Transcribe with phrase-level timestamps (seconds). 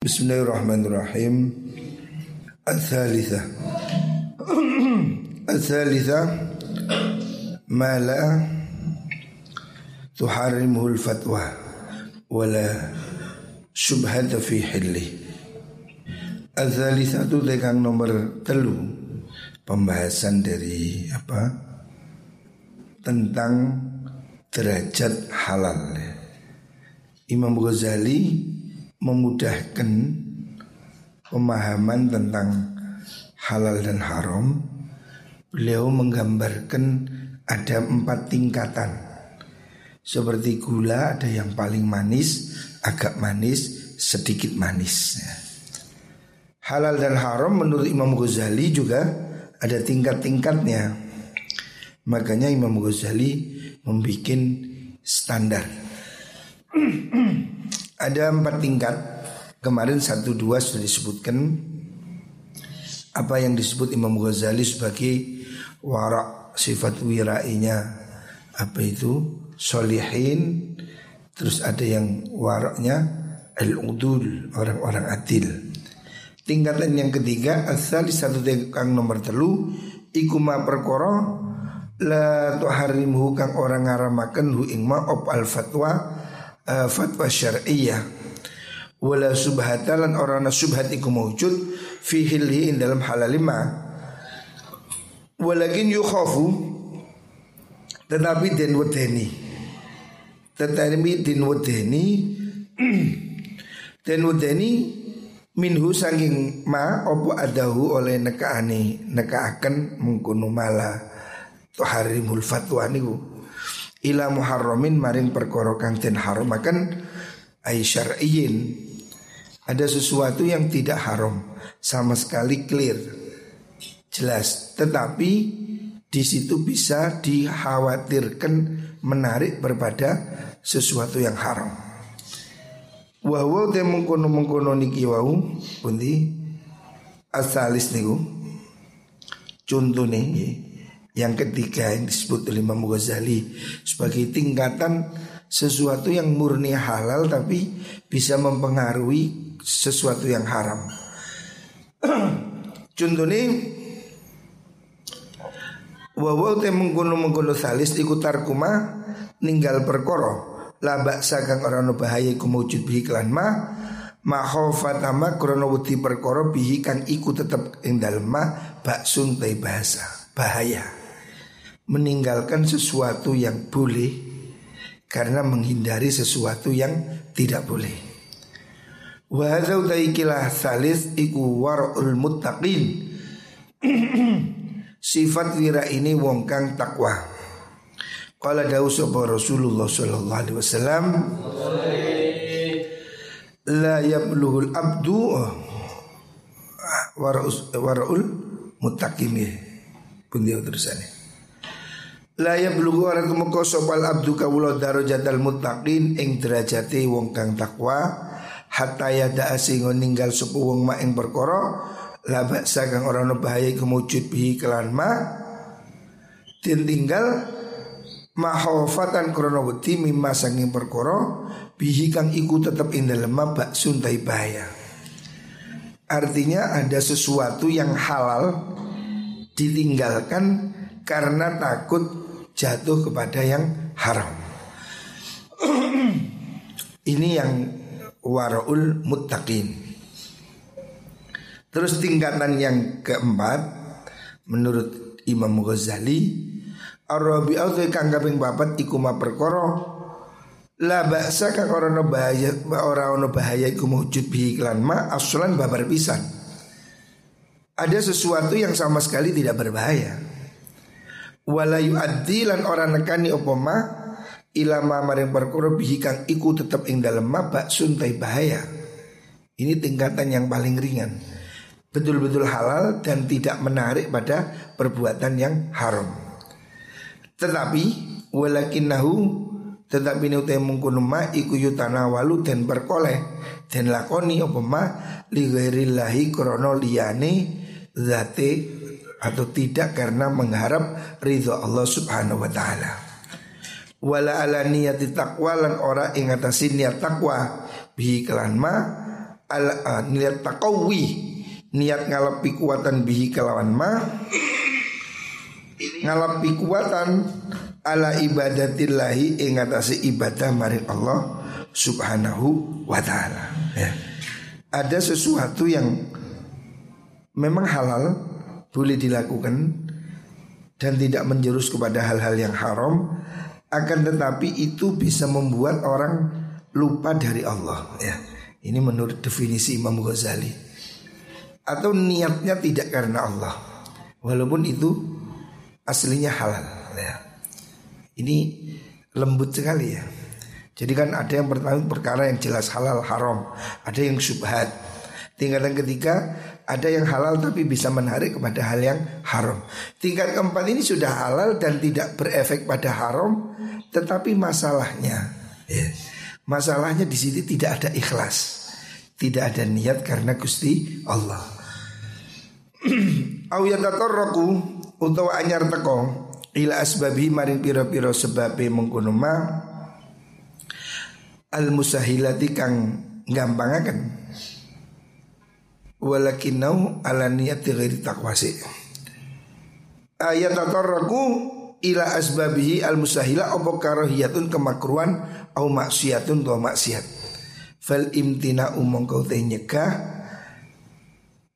[0.00, 1.52] Bismillahirrahmanirrahim.
[2.64, 3.44] Al-Thalithah
[5.44, 6.24] Al-Thalithah
[7.68, 8.40] Ma la
[10.16, 11.44] Tuharimuhul fatwa
[12.32, 12.96] Wala
[13.76, 15.04] Subhata fi hilli
[16.56, 18.80] Al-Thalithah itu tegang nomor telu.
[19.68, 21.44] Pembahasan dari apa?
[23.04, 23.52] Tentang
[24.48, 25.92] derajat halal.
[27.28, 28.48] Imam Ghazali
[29.00, 29.90] memudahkan
[31.32, 32.48] pemahaman tentang
[33.48, 34.60] halal dan haram,
[35.48, 37.08] beliau menggambarkan
[37.48, 38.90] ada empat tingkatan.
[40.04, 45.16] Seperti gula ada yang paling manis, agak manis, sedikit manis.
[46.60, 49.00] Halal dan haram menurut Imam Ghazali juga
[49.60, 51.08] ada tingkat-tingkatnya.
[52.04, 54.28] Makanya Imam Ghazali membuat
[55.04, 55.64] standar.
[58.00, 58.96] Ada empat tingkat.
[59.60, 61.36] Kemarin satu dua sudah disebutkan.
[63.12, 65.44] Apa yang disebut Imam Ghazali sebagai
[65.84, 67.76] Warak sifat wirainya.
[68.56, 69.44] Apa itu?
[69.60, 70.72] Solihin.
[71.36, 73.04] Terus ada yang waraknya
[73.60, 75.44] Al-udul Orang-orang adil.
[76.44, 79.76] Tingkatan yang ketiga Asal satu tingkatan nomor telu.
[80.16, 81.44] Ikuma perkoro
[82.00, 86.19] La tuharimhu kang orang ngaramakan hu ingma op al fatwa
[86.70, 88.00] uh, fatwa syar'iyah
[89.02, 93.58] wala subhatalan orana subhat iku mawjud fi hilhi dalam halal lima.
[95.40, 96.46] Walakin yukhafu
[98.06, 99.26] tetapi den wedeni.
[100.54, 102.04] Tetapi den wedeni
[104.06, 104.70] den wedeni
[105.56, 111.00] minhu sanging ma opo adahu oleh nekaani nekaaken mengkono mala
[111.72, 113.29] tuharimul fatwa niku
[114.00, 117.04] ila muharramin maring perkara kang den haramaken
[117.64, 118.88] ai syar'iyyin
[119.68, 121.44] ada sesuatu yang tidak haram
[121.78, 122.98] sama sekali clear.
[124.10, 125.30] Jelas tetapi
[126.10, 128.52] di situ bisa dikhawatirkan
[129.06, 130.10] menarik berbeda
[130.58, 131.70] sesuatu yang haram.
[133.20, 136.40] Wahwa te mengkono mengkono niki wau pundi?
[137.30, 138.18] Asalis niku.
[139.62, 140.69] Contoh nih
[141.20, 143.52] yang ketiga yang disebut oleh Imam Ghazali
[143.84, 145.12] sebagai tingkatan
[145.50, 147.68] sesuatu yang murni halal tapi
[148.08, 150.88] bisa mempengaruhi sesuatu yang haram.
[152.98, 153.44] Contohnya
[156.20, 159.00] Wawaw te mengkuno mengkuno salis ikutar kuma
[159.40, 160.52] ninggal perkoro
[160.84, 163.48] labak sagang orang bahaya kumujud bihi klan ma
[164.20, 170.99] mahofatama krono wuti perkoro bihi kang iku tetep ing ma baksun bahasa bahaya
[171.90, 174.30] meninggalkan sesuatu yang boleh
[175.10, 177.90] karena menghindari sesuatu yang tidak boleh.
[179.26, 179.58] Wa
[180.54, 183.10] salis iku warul muttaqin.
[185.00, 187.26] Sifat wira ini wong kang takwa.
[188.38, 191.04] Qala dawu sapa Rasulullah sallallahu alaihi wasallam
[193.68, 195.18] la yablughul abdu
[197.18, 198.26] warul
[198.78, 199.34] muttaqin.
[200.30, 201.19] Dia terusannya.
[202.40, 208.16] La ya blugu orang kemeko sopal abdu kawula darajatal muttaqin ing derajate wong kang takwa.
[208.72, 209.52] Hatta yada
[209.92, 211.84] ninggal sapa wong mak ing perkara
[212.32, 215.10] la baksa kang ora ono bahaya kemujud bihi kelan ma
[216.64, 217.44] den tinggal
[218.38, 221.44] mahofatan krana wedi mimma sanging perkara
[221.76, 224.64] bihi kang iku tetep ing dalem bak suntai bahaya.
[226.08, 228.72] Artinya ada sesuatu yang halal
[229.52, 230.72] ditinggalkan
[231.04, 232.29] karena takut
[232.60, 234.28] jatuh kepada yang haram.
[237.08, 237.52] Ini yang
[238.20, 239.72] waraul muttaqin.
[241.72, 243.60] Terus tingkatan yang keempat
[244.44, 246.50] menurut Imam Ghazali
[247.08, 249.66] Ar-Rabi'ah kang kaping papat iku ma perkara
[250.82, 255.56] la ba'sa kang ora ono bahaya ora ono bahaya iku mujud bi iklan ma aslan
[255.56, 256.20] babar pisan.
[257.80, 260.29] Ada sesuatu yang sama sekali tidak berbahaya
[261.46, 263.76] wala yuaddi lan ora nekani apa ma
[264.50, 268.60] ilama maring perkara bihi kang iku tetep ing dalem ma suntai bahaya.
[269.60, 271.20] Ini tingkatan yang paling ringan.
[271.90, 274.48] Betul-betul halal dan tidak menarik pada
[274.78, 276.06] perbuatan yang haram.
[277.36, 277.84] Tetapi
[278.80, 279.14] nahu
[279.90, 283.18] tetapi utai mengkono ma iku walu dan berkoleh
[283.66, 284.82] dan lakoni apa ma
[285.34, 287.32] li ghairillahi krana liyane
[287.90, 288.79] zate
[289.20, 292.90] atau tidak karena mengharap ridho Allah Subhanahu wa taala.
[294.00, 298.72] Wala ala niyati taqwa lan ora ing atase niat takwa bihi kelan ma
[299.44, 301.04] ala uh, niat takawi
[301.76, 304.00] niat ngalapi kuatan bihi kelawan ma
[306.00, 307.28] ngalapi kuatan
[307.84, 311.44] ala ibadatillahi ing atase ibadah maring Allah
[311.76, 312.46] subhanahu
[312.88, 313.90] wa taala ya.
[314.70, 316.08] Ada sesuatu yang
[317.36, 318.04] memang halal
[318.70, 319.54] boleh dilakukan
[320.80, 323.20] dan tidak menjurus kepada hal-hal yang haram
[323.70, 326.30] akan tetapi itu bisa membuat orang
[326.74, 328.16] lupa dari Allah ya.
[328.60, 330.52] Ini menurut definisi Imam Ghazali.
[331.64, 333.54] Atau niatnya tidak karena Allah.
[334.20, 334.90] Walaupun itu
[335.88, 336.66] aslinya halal
[336.98, 337.14] ya.
[338.20, 338.36] Ini
[339.16, 340.04] lembut sekali ya.
[340.76, 343.52] Jadi kan ada yang pertama perkara yang jelas halal haram,
[343.84, 344.68] ada yang syubhat.
[345.36, 346.36] Tingkatan ketiga
[346.70, 349.58] ada yang halal tapi bisa menarik kepada hal yang haram.
[349.98, 353.54] Tingkat keempat ini sudah halal dan tidak berefek pada haram,
[353.90, 355.34] tetapi masalahnya
[355.66, 355.86] ya,
[356.50, 358.66] Masalahnya di sini tidak ada ikhlas.
[359.14, 361.38] Tidak ada niat karena Gusti Allah.
[363.54, 364.46] Au yatatarraku
[364.98, 369.34] utawa anyar teko ila asbabi maring pira-pira sebabe mengkono ma
[371.54, 372.74] al musahilati kang
[373.28, 374.19] gampangaken
[376.00, 378.80] walakinau ala niyati ghairi taqwasi
[380.20, 381.22] ayat tatarraku
[381.80, 385.24] ila asbabihi al musahila apa karahiyatun kemakruhan
[385.56, 387.04] au maksiatun tu maksiat.
[387.80, 389.90] Fal imtina umong kau teh nyegah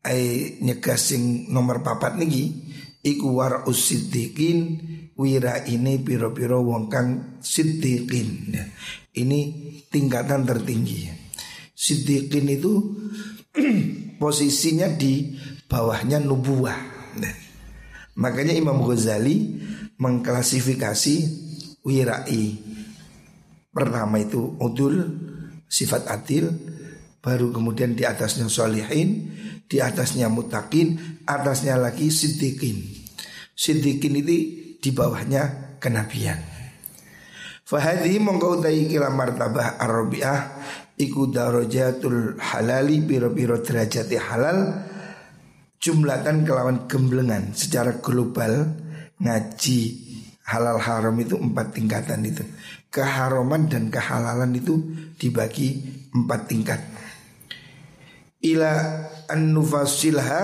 [0.05, 2.73] ai nyegah sing nomor papat niki
[3.05, 4.81] iku war usiddiqin
[5.15, 8.57] wira ini piro-piro wong kang siddiqin.
[9.15, 9.41] Ini
[9.93, 11.13] tingkatan tertinggi.
[11.77, 12.73] Siddiqin itu
[14.25, 15.37] posisinya di
[15.69, 16.81] bawahnya nubuah
[17.21, 17.35] nah,
[18.17, 19.61] makanya Imam Ghazali
[20.01, 21.15] mengklasifikasi
[21.85, 22.45] wirai.
[23.75, 25.03] Pertama itu udul,
[25.67, 26.51] sifat adil,
[27.19, 29.35] baru kemudian di atasnya solihin,
[29.67, 32.79] di atasnya mutakin, atasnya lagi siddiqin.
[33.55, 34.37] Siddiqin itu
[34.79, 36.39] di bawahnya kenabian.
[37.65, 40.53] Fahadhi mongkau tayi kila martabah arabiah
[40.95, 44.59] iku darajatul halali biro-biro derajati halal
[45.83, 48.71] jumlatan kelawan gemblengan secara global
[49.19, 49.81] ngaji
[50.45, 52.45] halal haram itu empat tingkatan itu.
[52.93, 54.79] Keharaman dan kehalalan itu
[55.19, 55.83] dibagi
[56.15, 56.81] empat tingkat.
[58.45, 58.73] Ila
[59.27, 60.43] an-nufasilha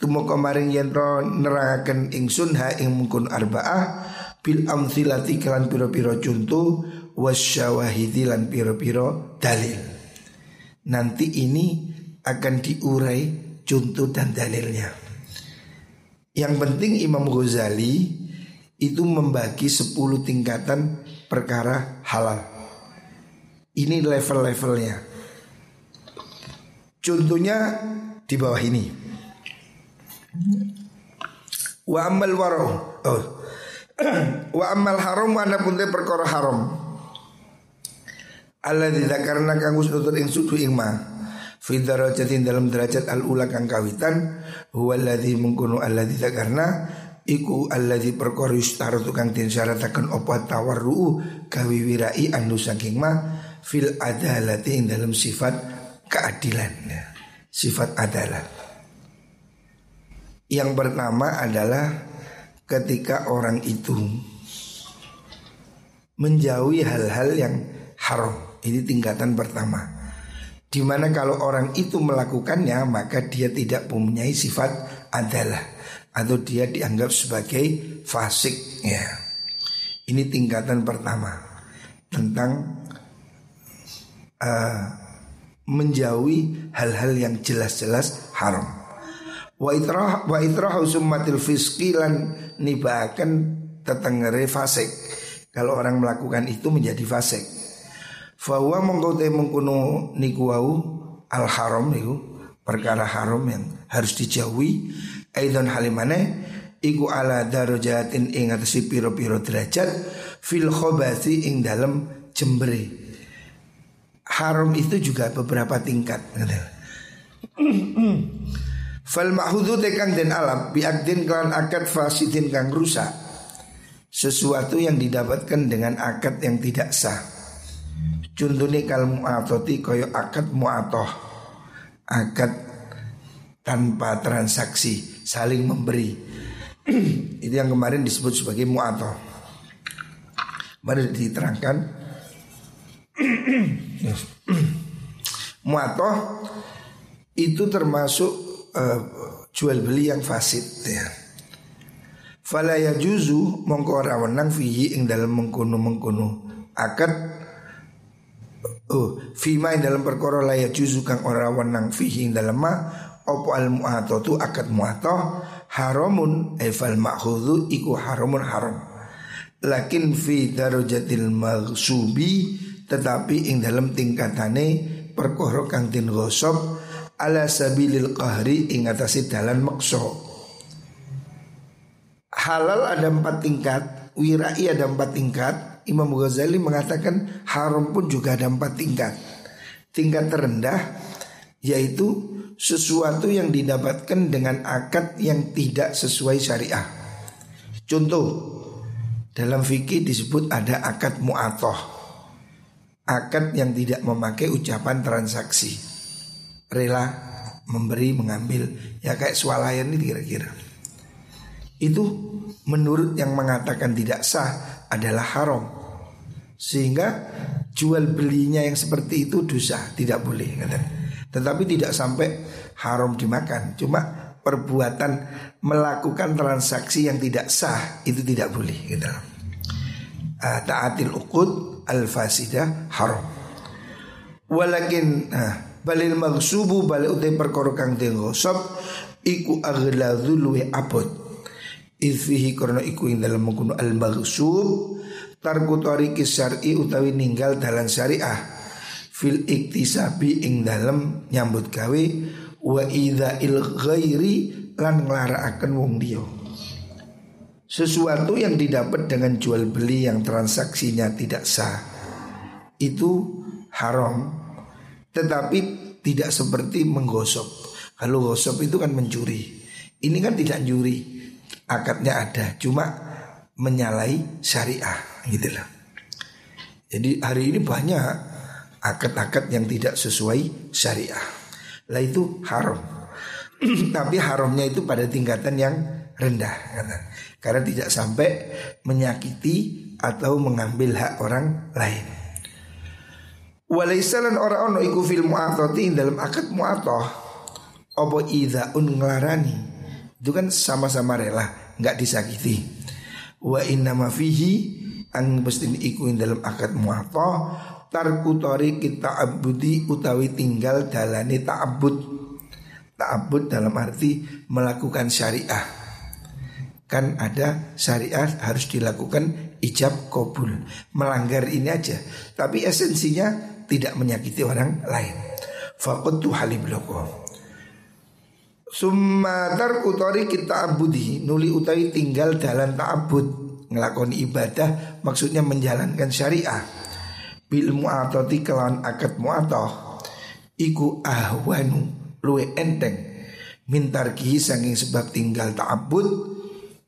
[0.00, 0.90] tumo kemarin yen
[1.38, 4.10] nerangaken ingsun ha ing mungkun arbaah
[4.40, 6.82] bil amthilati kelan piro-piro contoh
[7.18, 9.82] wasyawahidi lan piro-piro dalil.
[10.88, 11.66] Nanti ini
[12.22, 13.20] akan diurai
[13.66, 14.88] contoh dan dalilnya.
[16.38, 18.14] Yang penting Imam Ghazali
[18.78, 22.46] itu membagi 10 tingkatan perkara halal.
[23.74, 24.96] Ini level-levelnya.
[27.02, 27.58] Contohnya
[28.22, 28.84] di bawah ini.
[31.88, 32.68] Wa amal waro.
[33.02, 33.22] Oh.
[34.58, 35.42] Wa amal haram wa
[35.90, 36.77] perkara haram.
[38.68, 40.92] Allah tidak kang wis nutur ing sudu ing ma.
[41.58, 44.44] Fi dalam derajat al ula kang kawitan
[44.76, 46.66] huwa alladzi mungkunu alladzi karena
[47.24, 51.18] iku alladzi perkara yustar tukang den syarataken apa tawarru
[51.48, 53.10] gawi wirai anu saking ma
[53.64, 55.54] fil adalati ing dalam sifat
[56.06, 56.72] keadilan.
[57.48, 58.44] Sifat adalah
[60.52, 61.90] yang pertama adalah
[62.68, 63.96] ketika orang itu
[66.20, 67.54] menjauhi hal-hal yang
[67.98, 69.98] haram ini tingkatan pertama
[70.68, 74.68] Di mana kalau orang itu melakukannya maka dia tidak mempunyai sifat
[75.08, 75.64] adalah
[76.12, 77.64] atau dia dianggap sebagai
[78.04, 79.00] fasik ya.
[80.08, 81.30] Ini tingkatan pertama
[82.08, 82.80] tentang
[84.40, 84.80] uh,
[85.68, 88.64] menjauhi hal-hal yang jelas-jelas haram.
[89.60, 93.30] Wa itrah wa itrah summatil fiski lan nibakan
[93.84, 94.88] tetengere fasik.
[95.52, 97.57] Kalau orang melakukan itu menjadi fasik.
[98.38, 100.70] Fahuwa mengkau te mengkuno niku wau
[101.26, 102.22] al haram niku
[102.62, 104.94] perkara haram yang harus dijauhi.
[105.34, 106.46] Aidon halimane
[106.78, 109.90] iku ala darajatin ing atase piro-piro derajat
[110.38, 113.10] fil khobati ing dalam jembere.
[114.28, 116.22] Haram itu juga beberapa tingkat.
[119.08, 123.08] Fal ma'hudu tekang dan alam biakdin kalan akad fasidin kang rusak.
[124.12, 127.37] Sesuatu yang didapatkan dengan akad yang tidak sah.
[128.38, 131.10] Contohnya kalau mu'atoti koyo akad mu'atoh.
[132.06, 132.54] Akad
[133.66, 136.14] tanpa transaksi Saling memberi.
[137.44, 139.18] Itu yang kemarin disebut sebagai mu'atoh.
[140.86, 141.76] Mari diterangkan.
[145.68, 146.16] Mu'atoh
[147.38, 148.32] itu termasuk
[148.74, 149.00] uh,
[149.52, 151.06] jual beli yang fasid ya.
[152.40, 157.37] Fala yajuzu mongko wenang fihi ing dalam mengkono-mengkono akad
[158.88, 162.72] Oh, fima ing dalam perkara la yajuzu kang ora wenang fihi dalam ma
[163.28, 168.76] opo al mu'atatu akad mu'atah haramun efal ma'khudhu iku haramun haram.
[169.60, 172.56] Lakin fi darajatil maghsubi
[172.88, 174.66] tetapi ing dalam tingkatane
[175.12, 176.80] perkara kang tin gosop
[177.20, 180.28] ala sabilil qahri ing atase dalan maksa
[182.38, 183.82] halal ada empat tingkat,
[184.14, 185.54] wirai ada empat tingkat.
[185.88, 189.12] Imam Ghazali mengatakan haram pun juga ada empat tingkat.
[189.90, 190.78] Tingkat terendah
[191.64, 196.86] yaitu sesuatu yang didapatkan dengan akad yang tidak sesuai syariah.
[197.88, 198.26] Contoh
[199.32, 201.96] dalam fikih disebut ada akad mu'atoh
[203.08, 205.78] Akad yang tidak memakai ucapan transaksi
[206.68, 207.08] Rela
[207.70, 208.68] memberi mengambil
[209.00, 210.50] Ya kayak swalayan ini kira-kira
[211.78, 212.02] itu
[212.66, 215.62] menurut yang mengatakan tidak sah adalah haram.
[216.58, 217.06] Sehingga
[217.70, 220.58] jual belinya yang seperti itu dosa, tidak boleh
[221.30, 222.42] Tetapi tidak sampai
[222.82, 225.12] haram dimakan, cuma perbuatan
[225.62, 229.06] melakukan transaksi yang tidak sah itu tidak boleh gitu.
[230.38, 233.22] Uh, taatil uqud al fasidah haram.
[234.50, 235.54] Walakin uh,
[235.86, 237.94] balil magsubu balil utai perkara kang
[239.22, 241.28] iku aghladzul luwe abot
[241.98, 245.02] Ifihi karena iku ing dalam mengkuno al maghsub
[245.38, 248.56] tarku tariki syar'i utawi ninggal dalan syariah.
[249.12, 252.02] Fil iktisabi ing dalam nyambut gawe
[252.62, 254.34] wa idza il ghairi
[254.78, 256.22] lan nglarakaken wong dia
[257.68, 261.82] sesuatu yang didapat dengan jual beli yang transaksinya tidak sah
[262.78, 263.42] itu
[263.74, 264.38] haram
[265.12, 265.58] tetapi
[266.02, 267.68] tidak seperti menggosok.
[267.98, 269.58] Kalau gosok itu kan mencuri.
[269.98, 270.96] Ini kan tidak mencuri
[271.66, 272.86] akadnya ada, cuma
[273.58, 275.66] menyalahi syariah gitu loh.
[276.88, 278.06] Jadi hari ini banyak
[278.80, 281.20] akad-akad yang tidak sesuai syariah.
[281.90, 282.78] Lah itu haram.
[283.96, 285.74] Tapi haramnya itu pada tingkatan yang
[286.18, 286.54] rendah
[287.38, 288.50] karena tidak sampai
[288.82, 292.06] menyakiti atau mengambil hak orang lain.
[293.68, 297.04] Walaisalan orang ono iku fil mu'atati dalam akad mu'atah
[298.00, 299.56] Apa idha'un ngelarani
[300.18, 302.77] itu kan sama-sama rela nggak disakiti
[303.42, 304.52] wa inna ma fihi
[305.14, 307.30] ang mesti iku dalam akad muatta
[307.88, 308.36] tarku
[308.78, 311.96] kita abudi utawi tinggal dalane ta'abbud.
[312.98, 315.64] Ta'abbud dalam arti melakukan syariah.
[316.88, 320.64] Kan ada syariah harus dilakukan ijab kabul
[320.96, 322.00] melanggar ini aja.
[322.34, 323.32] Tapi esensinya
[323.68, 325.14] tidak menyakiti orang lain.
[325.78, 326.64] Faqatu halim
[328.68, 329.96] Summa tarku
[330.28, 333.48] kita abudi Nuli utawi tinggal dalam ta'abud.
[333.68, 336.64] Ngelakoni ibadah Maksudnya menjalankan syariah.
[337.48, 340.00] Bil mu'atoti kelawan akad mu'atoh.
[340.60, 341.80] Iku ahwanu
[342.20, 343.08] Luwe enteng.
[343.68, 346.36] Mintarki saking sebab tinggal ta'abud.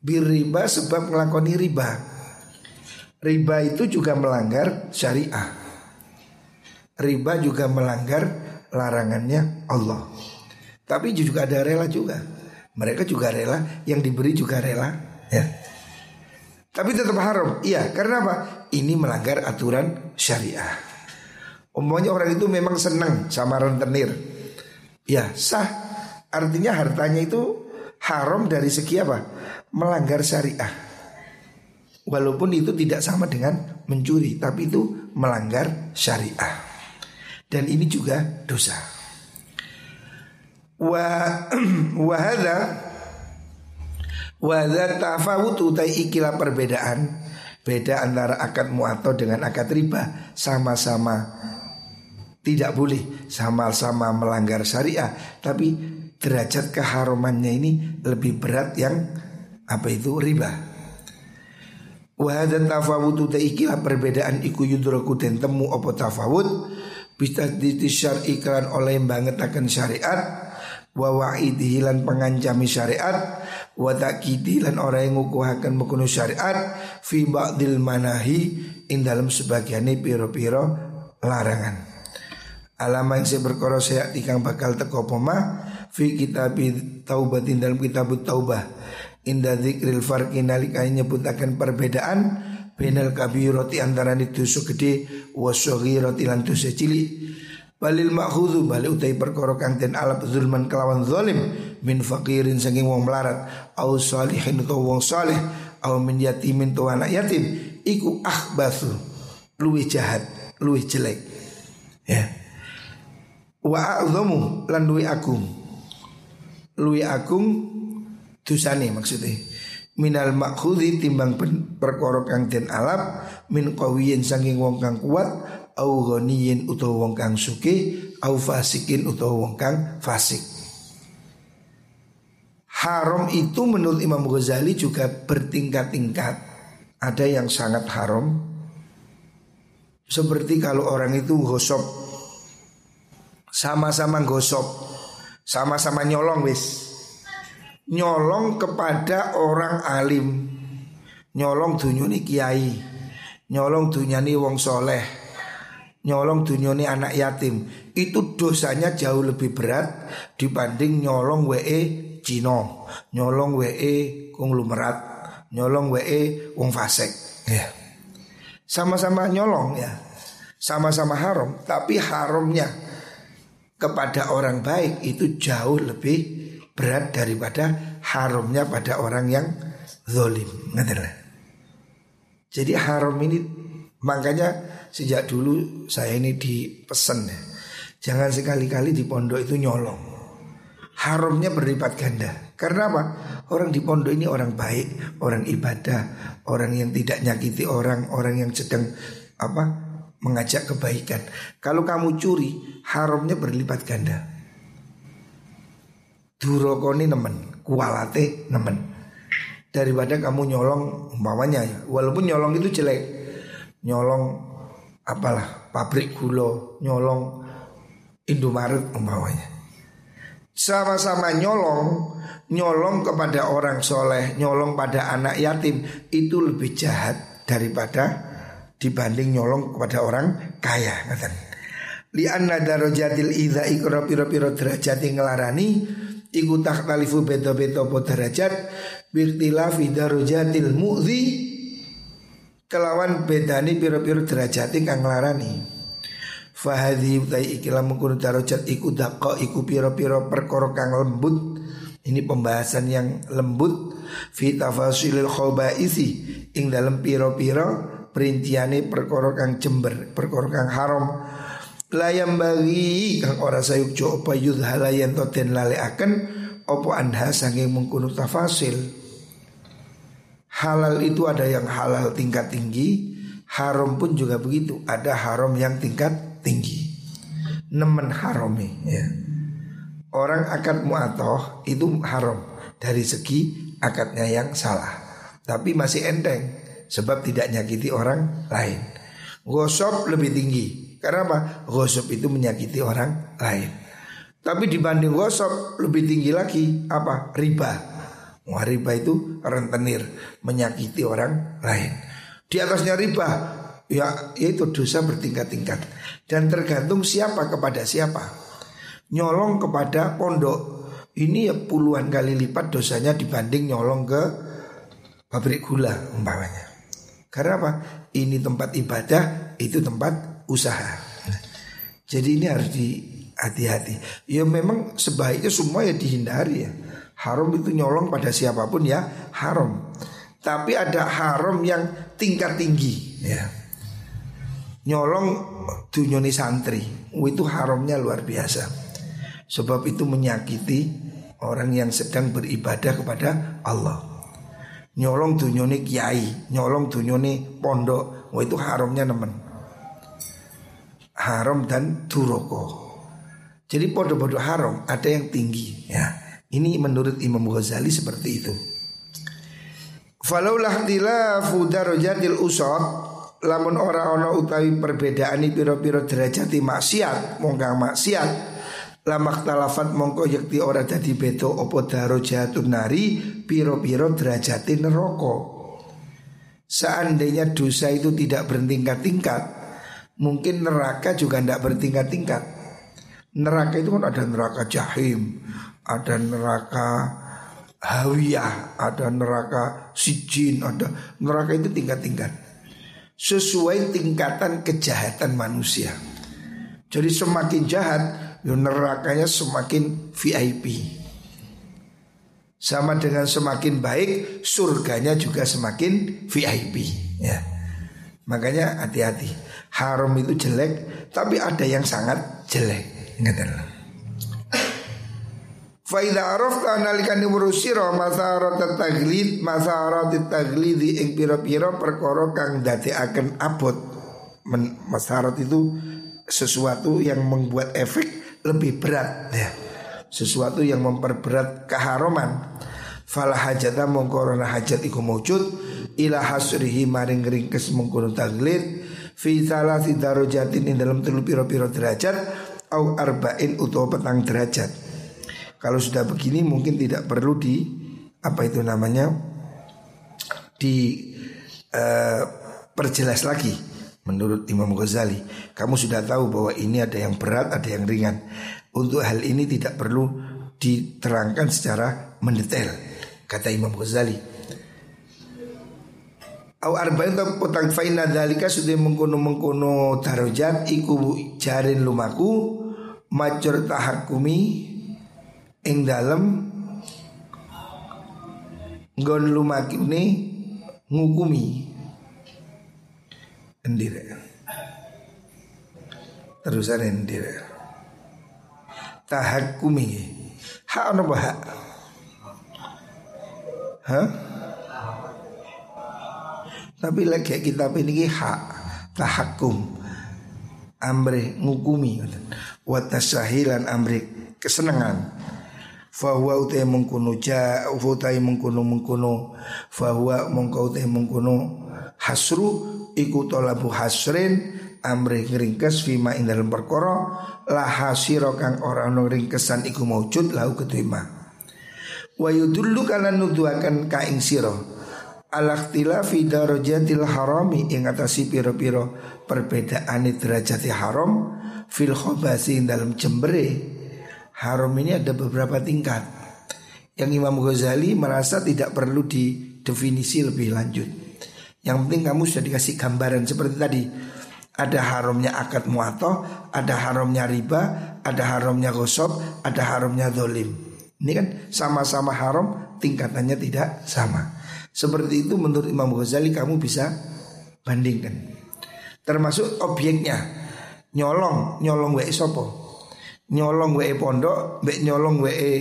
[0.05, 1.89] Riba sebab ngelakoni riba.
[3.21, 5.49] Riba itu juga melanggar syariah.
[6.97, 8.25] Riba juga melanggar
[8.73, 10.09] larangannya Allah
[10.91, 12.19] tapi juga ada rela juga.
[12.75, 14.91] Mereka juga rela, yang diberi juga rela,
[15.31, 15.47] ya.
[16.75, 17.63] Tapi tetap haram.
[17.63, 18.35] Iya, karena apa?
[18.75, 20.67] Ini melanggar aturan syariah.
[21.71, 24.11] Umumnya orang itu memang senang sama rentenir.
[25.07, 25.67] Ya, sah.
[26.31, 27.71] Artinya hartanya itu
[28.11, 29.19] haram dari segi apa?
[29.71, 30.71] Melanggar syariah.
[32.07, 36.55] Walaupun itu tidak sama dengan mencuri, tapi itu melanggar syariah.
[37.51, 39.00] Dan ini juga dosa
[40.81, 41.05] wa
[42.09, 42.57] wa hadza
[44.41, 47.29] wa hadza tafawutu ta ikilah perbedaan.
[47.61, 50.33] Beda antara akad muato dengan akad riba.
[50.33, 51.29] Sama-sama
[52.41, 53.29] tidak boleh.
[53.29, 55.13] Sama-sama melanggar syariah.
[55.45, 55.77] Tapi
[56.17, 57.71] derajat keharumannya ini
[58.01, 59.13] lebih berat yang
[59.69, 60.17] apa itu?
[60.17, 60.51] Riba.
[62.17, 64.41] Wa hadza tafawutu ta ikilah perbedaan.
[64.41, 66.49] Iku yudraku den temu apa tafawut.
[67.21, 70.50] Bisa disyar'i iklan oleh banget akan syariat
[70.95, 73.43] wa wa'idihi lan pengancami syariat.
[73.79, 76.77] Wa takidi lan orang yang ngukuhaken mengkuno syariat.
[77.03, 78.39] Fi ba'dil manahi
[78.91, 80.63] ing dalam sebagiannya piro-piro
[81.23, 81.91] larangan.
[82.81, 86.57] Alama yang saya berkoro saya tikang bakal teko poma fi kitab
[87.05, 88.65] taubatin dalam kitab taubah.
[89.29, 92.19] Inda dzikril farqi nalika nyebutaken perbedaan
[92.81, 95.05] benal kabiroti antara dosa gede
[95.37, 97.09] wa roti lan dosa cilik
[97.81, 101.49] Balil makhudhu bali utai perkara kang den alap zulman kelawan zalim
[101.81, 105.41] min fakirin saking wong melarat au salihin utawa wong saleh
[105.81, 107.41] au min yatimin tu anak yatim
[107.89, 108.93] iku akhbathu
[109.57, 110.21] luwih jahat
[110.61, 111.25] luwih jelek.
[112.05, 112.29] Ya.
[113.65, 115.41] Wa a'zamu lan luwih agung.
[116.77, 117.65] Luwih agung
[118.45, 119.41] dosane maksudnya.
[120.01, 121.37] Minal makhudhi timbang
[121.81, 125.29] perkara kang den alap min qawiyin saking wong kang kuat
[125.77, 130.41] au ghaniyin utawa wong kang suki au fasikin utawa wong kang fasik.
[132.81, 136.49] Haram itu menurut Imam Ghazali juga bertingkat-tingkat.
[137.01, 138.41] Ada yang sangat haram.
[140.09, 141.81] Seperti kalau orang itu gosok
[143.53, 144.65] sama-sama gosok,
[145.45, 146.89] sama-sama nyolong wis.
[147.91, 150.27] Nyolong kepada orang alim.
[151.37, 152.71] Nyolong dunyoni kiai.
[153.51, 155.20] Nyolong dunyani wong soleh
[156.01, 160.09] nyolong dunyoni anak yatim itu dosanya jauh lebih berat
[160.41, 162.85] dibanding nyolong WE Cino,
[163.17, 164.97] nyolong WE konglomerat,
[165.57, 167.11] nyolong WE wong fasek.
[167.49, 167.65] Ya.
[168.69, 169.91] Sama-sama nyolong ya.
[170.61, 172.69] Sama-sama haram, tapi haramnya
[173.81, 179.47] kepada orang baik itu jauh lebih berat daripada haramnya pada orang yang
[180.05, 180.47] zolim.
[182.53, 183.41] Jadi haram ini
[184.05, 184.53] makanya
[184.91, 187.39] sejak dulu saya ini dipesan ya.
[188.01, 190.01] Jangan sekali-kali di pondok itu nyolong.
[191.01, 192.31] Haramnya berlipat ganda.
[192.57, 193.03] Karena apa?
[193.57, 196.01] Orang di pondok ini orang baik, orang ibadah,
[196.49, 198.85] orang yang tidak nyakiti orang, orang yang sedang
[199.41, 199.91] apa?
[200.21, 201.21] mengajak kebaikan.
[201.65, 204.21] Kalau kamu curi, haramnya berlipat ganda.
[206.41, 208.77] Durokoni nemen, kualate nemen.
[209.71, 213.01] Daripada kamu nyolong umpamanya ya, walaupun nyolong itu jelek.
[213.81, 214.50] Nyolong
[215.15, 217.41] apalah pabrik gula nyolong
[218.31, 219.49] Indomaret umpamanya.
[220.55, 222.15] Sama-sama nyolong,
[222.55, 225.83] nyolong kepada orang soleh, nyolong pada anak yatim
[226.15, 228.23] itu lebih jahat daripada
[228.79, 230.27] dibanding nyolong kepada orang
[230.63, 230.95] kaya.
[231.11, 231.29] Kata.
[232.15, 235.69] Li anna darajatil idza ikra pira-pira derajat ngelarani
[236.31, 238.53] iku takhtalifu beda-beda derajat
[239.11, 241.50] birtilafi darajatil mu'zi
[242.71, 245.83] kelawan bedani piro-piro derajat kang nglarani.
[246.55, 251.59] Fahadhi utai ikilah mengkono darajat iku daqqa iku piro-piro perkara kang lembut.
[252.07, 253.99] Ini pembahasan yang lembut.
[254.31, 255.27] Fi tafasilil
[255.83, 256.09] isi
[256.55, 257.69] ing dalam piro-piro
[258.15, 261.05] perintiane perkara kang jember perkara kang haram.
[261.91, 266.11] Layam bagi kang ora sayuk jo apa yudhalayan to den akan
[266.71, 269.00] opo anha saking mengkono tafasil
[270.51, 273.11] Halal itu ada yang halal tingkat tinggi
[273.51, 274.79] Haram pun juga begitu.
[274.87, 276.87] Ada haram yang tingkat tinggi.
[277.75, 279.07] Nemen harami ya.
[280.15, 282.47] Orang akad mu'atoh itu haram.
[282.79, 285.03] Dari segi akadnya yang salah.
[285.43, 288.83] Tapi masih enteng Sebab tidak nyakiti orang lain.
[289.47, 290.67] Gosop lebih tinggi.
[290.99, 291.39] Karena apa?
[291.71, 293.71] Gosop itu menyakiti orang lain.
[294.43, 296.65] Tapi dibanding gosop lebih tinggi lagi.
[296.91, 297.31] Apa?
[297.31, 297.90] Riba
[298.47, 300.05] riba itu rentenir
[300.45, 301.93] menyakiti orang lain.
[302.51, 303.29] Di atasnya riba
[303.91, 305.81] ya itu dosa bertingkat-tingkat
[306.27, 308.23] dan tergantung siapa kepada siapa.
[309.11, 310.81] Nyolong kepada pondok
[311.19, 314.23] ini ya puluhan kali lipat dosanya dibanding nyolong ke
[315.27, 316.71] pabrik gula umpamanya.
[317.31, 317.71] Karena apa?
[318.11, 320.99] Ini tempat ibadah, itu tempat usaha.
[322.11, 322.99] Jadi ini harus di
[323.39, 324.27] hati-hati.
[324.27, 326.71] Ya memang sebaiknya semua ya dihindari ya.
[327.21, 329.93] Haram itu nyolong pada siapa pun ya haram.
[330.41, 333.45] Tapi ada haram yang tingkat tinggi ya.
[334.89, 335.29] Nyolong
[335.93, 336.81] dunyoni santri
[337.13, 338.65] itu haramnya luar biasa.
[339.45, 340.89] Sebab itu menyakiti
[341.45, 344.01] orang yang sedang beribadah kepada Allah.
[344.97, 349.33] Nyolong dunyoni kiai, nyolong dunyoni pondok, itu haramnya nemen.
[351.21, 352.89] Haram dan duroko.
[353.69, 356.20] Jadi podo-podo haram ada yang tinggi ya.
[356.51, 358.55] Ini menurut Imam Ghazali seperti itu.
[360.19, 362.83] Falaulah tilafu darajatil usad
[363.41, 368.31] lamun ora ana utawi perbedaan pira-pira derajat maksiat mongkang maksiat
[369.09, 373.05] lamak talafat mongko yakti ora dadi beda apa darajatun nari
[373.47, 375.35] pira-pira derajat neraka.
[376.71, 379.43] Seandainya dosa itu tidak bertingkat-tingkat,
[380.23, 382.43] mungkin neraka juga tidak bertingkat-tingkat.
[383.35, 385.43] Neraka itu kan ada neraka jahim,
[385.85, 386.89] ada neraka
[387.81, 392.31] hawiyah, ada neraka sijin, ada neraka itu tingkat-tingkat.
[393.21, 395.93] Sesuai tingkatan kejahatan manusia.
[396.89, 398.03] Jadi semakin jahat,
[398.45, 400.97] yo nerakanya semakin VIP.
[402.61, 406.77] Sama dengan semakin baik, surganya juga semakin VIP.
[407.21, 407.41] Ya.
[408.29, 409.33] Makanya hati-hati.
[409.81, 413.17] Haram itu jelek, tapi ada yang sangat jelek.
[413.21, 413.70] Ngerti
[415.91, 423.75] Faida arafta nalikani urusira masarat taglid masarat taglidi ing pira-pira perkara kang akan abot.
[424.87, 425.75] Masarat itu
[426.31, 428.07] sesuatu yang membuat efek
[428.47, 429.51] lebih berat ya.
[430.07, 432.55] Sesuatu yang memperberat keharuman.
[433.03, 435.43] Fala hajata mongkorona hajat iku mawujud
[435.99, 438.87] ila hasrihi maring ringkes mengkono taglid
[439.19, 442.15] fi salasi darajatin ing dalam telu pira-pira derajat
[442.71, 444.90] au arba'in utawa petang derajat.
[445.61, 447.69] Kalau sudah begini mungkin tidak perlu di
[448.25, 449.13] apa itu namanya
[450.57, 451.05] di
[451.73, 452.23] uh,
[452.73, 453.53] perjelas lagi
[454.09, 455.21] menurut Imam Ghazali.
[455.53, 458.25] Kamu sudah tahu bahwa ini ada yang berat, ada yang ringan.
[458.73, 460.09] Untuk hal ini tidak perlu
[460.57, 462.73] diterangkan secara mendetail
[463.29, 464.17] kata Imam Ghazali.
[466.61, 472.61] Au arba'in ta potang faina dalika sudah mengkono mengkono darajat iku jarin lumaku
[473.17, 474.70] macur tahakumi
[475.61, 476.49] ing dalem
[478.97, 480.03] nggon lumakine
[480.89, 481.69] ngukumi.
[483.61, 484.17] Endire
[486.41, 487.45] terusan endire
[489.05, 490.17] tahakumi.
[490.71, 491.19] Hak ono apa
[493.91, 494.07] Hah?
[496.81, 498.41] Tapi lagi kita ini hak
[498.97, 499.77] tahakum.
[500.81, 502.01] Amre ngukumi.
[502.65, 504.97] Wa tasahilan amre kesenangan
[505.91, 509.35] Fahuwa utai mengkuno ja utai mengkuno mengkuno
[509.75, 511.67] Fahuwa mengkau utai mengkuno.
[511.99, 512.49] Hasru
[512.95, 519.69] iku tolabu hasrin Amri ringkes fima ing dalam perkara La hasiro kang orang no ringkesan
[519.69, 521.05] iku maujud lau keterima
[522.17, 524.57] Wa yudullu kana nuduakan kaing siro
[525.31, 528.97] Alaktila fi darajatil harami ing atasi piro-piro
[529.31, 531.39] perbedaan derajat haram
[531.71, 533.79] fil khobasi dalam jembere
[534.41, 536.01] haram ini ada beberapa tingkat.
[536.97, 540.89] Yang Imam Ghazali merasa tidak perlu didefinisi lebih lanjut.
[541.61, 543.83] Yang penting kamu sudah dikasih gambaran seperti tadi.
[544.51, 547.63] Ada haramnya akad muatoh Ada haramnya riba
[548.03, 550.53] Ada haramnya gosok Ada haramnya dolim.
[551.01, 554.37] Ini kan sama-sama haram Tingkatannya tidak sama.
[554.69, 556.93] Seperti itu menurut Imam Ghazali kamu bisa
[557.65, 558.37] bandingkan.
[559.07, 560.19] Termasuk objeknya.
[560.93, 562.60] Nyolong Nyolong wa sopo
[563.31, 565.53] nyolong WE pondok, mbek nyolong WE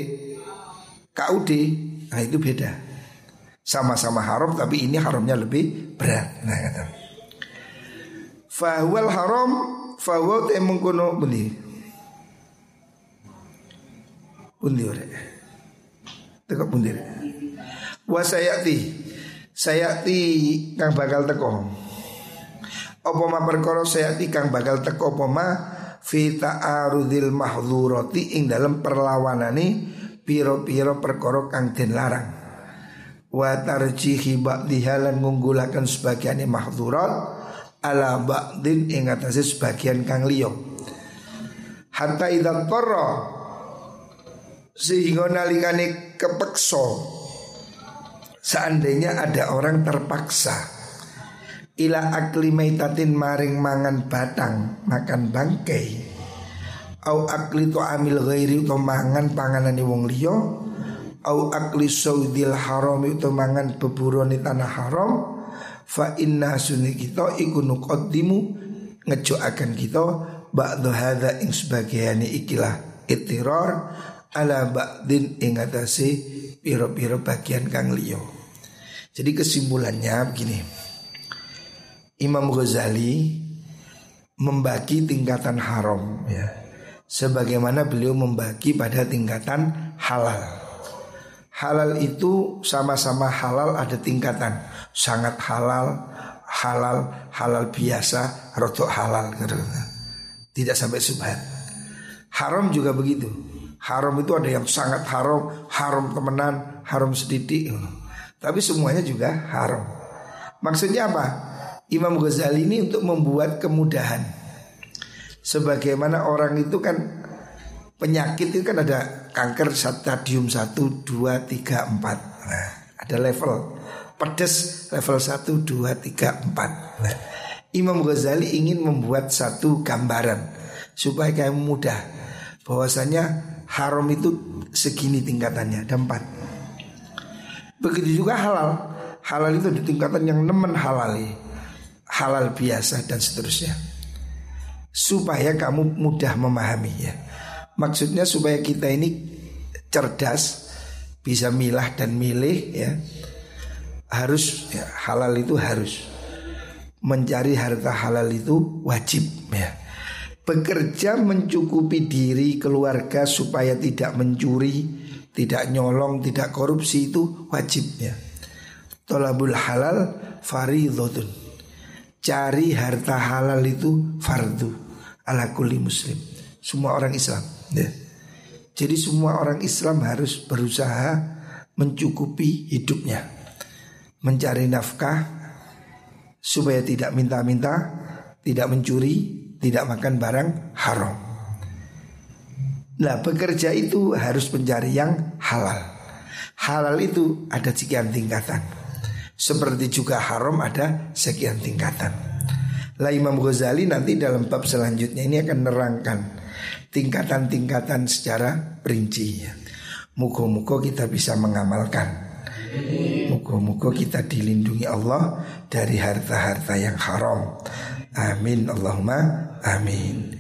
[1.14, 1.50] KUD,
[2.10, 2.72] nah itu beda.
[3.62, 6.42] Sama-sama haram tapi ini haramnya lebih berat.
[6.42, 6.84] Nah kata.
[8.50, 9.50] Fahwal haram
[10.02, 11.54] fahwa te mengkono bundi.
[14.58, 15.06] Bundi ore.
[16.50, 16.90] Teko bundi.
[18.10, 18.78] Wa sayati
[19.54, 20.20] sayati
[20.74, 21.70] kang bakal teko.
[23.06, 25.48] Apa ma perkara sayati kang bakal teko apa ma
[26.10, 29.66] fi ta'arudil mahdzurati ing dalam perlawanane
[30.26, 32.28] piro-piro perkara kang den larang.
[33.30, 37.14] Wa tarjihi ba'dhiha lan ngunggulaken sebagiane mahdzurat
[37.86, 40.50] ala ba'din ing atase sebagian kang liya.
[41.94, 43.38] Hatta idza tarra
[44.74, 46.86] sehingga nalikane kepeksa
[48.40, 50.79] seandainya ada orang terpaksa
[51.80, 55.88] ila akli maitatin maring mangan batang makan bangkai.
[57.08, 60.36] Au akli to amil ghairi to mangan panganan wong liya.
[61.24, 65.12] Au akli saudil haram itu mangan beburoni tanah haram.
[65.88, 68.38] Fa inna sunni kita iku nuqaddimu
[69.08, 70.04] ngejoaken kita
[70.54, 73.90] ba'du hadza ing sebagian ikilah itirar
[74.36, 76.14] ala ba'din ing atase
[76.62, 78.22] piro-piro bagian kang liya.
[79.10, 80.89] Jadi kesimpulannya begini
[82.20, 83.40] Imam Ghazali
[84.36, 86.52] membagi tingkatan haram ya.
[87.10, 90.38] Sebagaimana beliau membagi pada tingkatan halal.
[91.50, 94.62] Halal itu sama-sama halal ada tingkatan.
[94.94, 96.06] Sangat halal,
[96.46, 99.58] halal, halal biasa, rotok halal gitu.
[100.54, 101.40] Tidak sampai subhan.
[102.36, 103.28] Haram juga begitu.
[103.80, 107.80] Haram itu ada yang sangat haram, haram temenan, haram sedikit.
[108.38, 109.88] Tapi semuanya juga haram.
[110.62, 111.49] Maksudnya apa?
[111.90, 114.22] Imam Ghazali ini untuk membuat kemudahan.
[115.42, 117.26] Sebagaimana orang itu kan
[117.98, 122.06] penyakit itu kan ada kanker stadium 1, 2, 3, 4.
[122.46, 122.70] Nah,
[123.02, 123.82] ada level
[124.22, 127.02] pedes level 1, 2, 3, 4.
[127.02, 127.16] Nah,
[127.74, 130.54] Imam Ghazali ingin membuat satu gambaran
[130.94, 131.98] supaya kamu mudah
[132.68, 133.24] bahwasanya
[133.66, 136.22] haram itu segini tingkatannya ada empat.
[137.82, 138.70] Begitu juga halal.
[139.26, 141.18] Halal itu di tingkatan yang nemen halal
[142.10, 143.78] halal biasa dan seterusnya.
[144.90, 147.14] Supaya kamu mudah memahami ya
[147.80, 149.40] maksudnya supaya kita ini
[149.88, 150.68] cerdas
[151.24, 152.92] bisa milah dan milih ya.
[154.10, 156.04] Harus ya, halal itu harus.
[157.00, 159.24] Mencari harta halal itu wajib
[159.56, 159.72] ya.
[160.44, 168.12] Bekerja mencukupi diri keluarga supaya tidak mencuri tidak nyolong tidak korupsi itu wajib ya.
[169.06, 171.49] Tolabul halal faridotun
[172.20, 174.70] cari harta halal itu fardu
[175.28, 176.16] ala kulli muslim.
[176.60, 177.44] Semua orang Islam.
[177.72, 177.90] Ya.
[178.76, 181.20] Jadi semua orang Islam harus berusaha
[181.76, 183.28] mencukupi hidupnya.
[184.24, 185.24] Mencari nafkah
[186.40, 187.76] supaya tidak minta-minta,
[188.44, 189.16] tidak mencuri,
[189.60, 191.16] tidak makan barang haram.
[193.00, 195.80] Nah bekerja itu harus mencari yang halal.
[196.60, 198.79] Halal itu ada sekian tingkatan.
[199.40, 202.12] Seperti juga haram ada sekian tingkatan.
[203.00, 206.20] Lah Imam Ghazali nanti dalam bab selanjutnya ini akan nerangkan
[206.92, 209.48] tingkatan-tingkatan secara rinci.
[210.20, 212.28] Muka-muka kita bisa mengamalkan.
[213.32, 215.40] Muka-muka kita dilindungi Allah
[215.72, 217.56] dari harta-harta yang haram.
[218.20, 220.36] Amin Allahumma amin.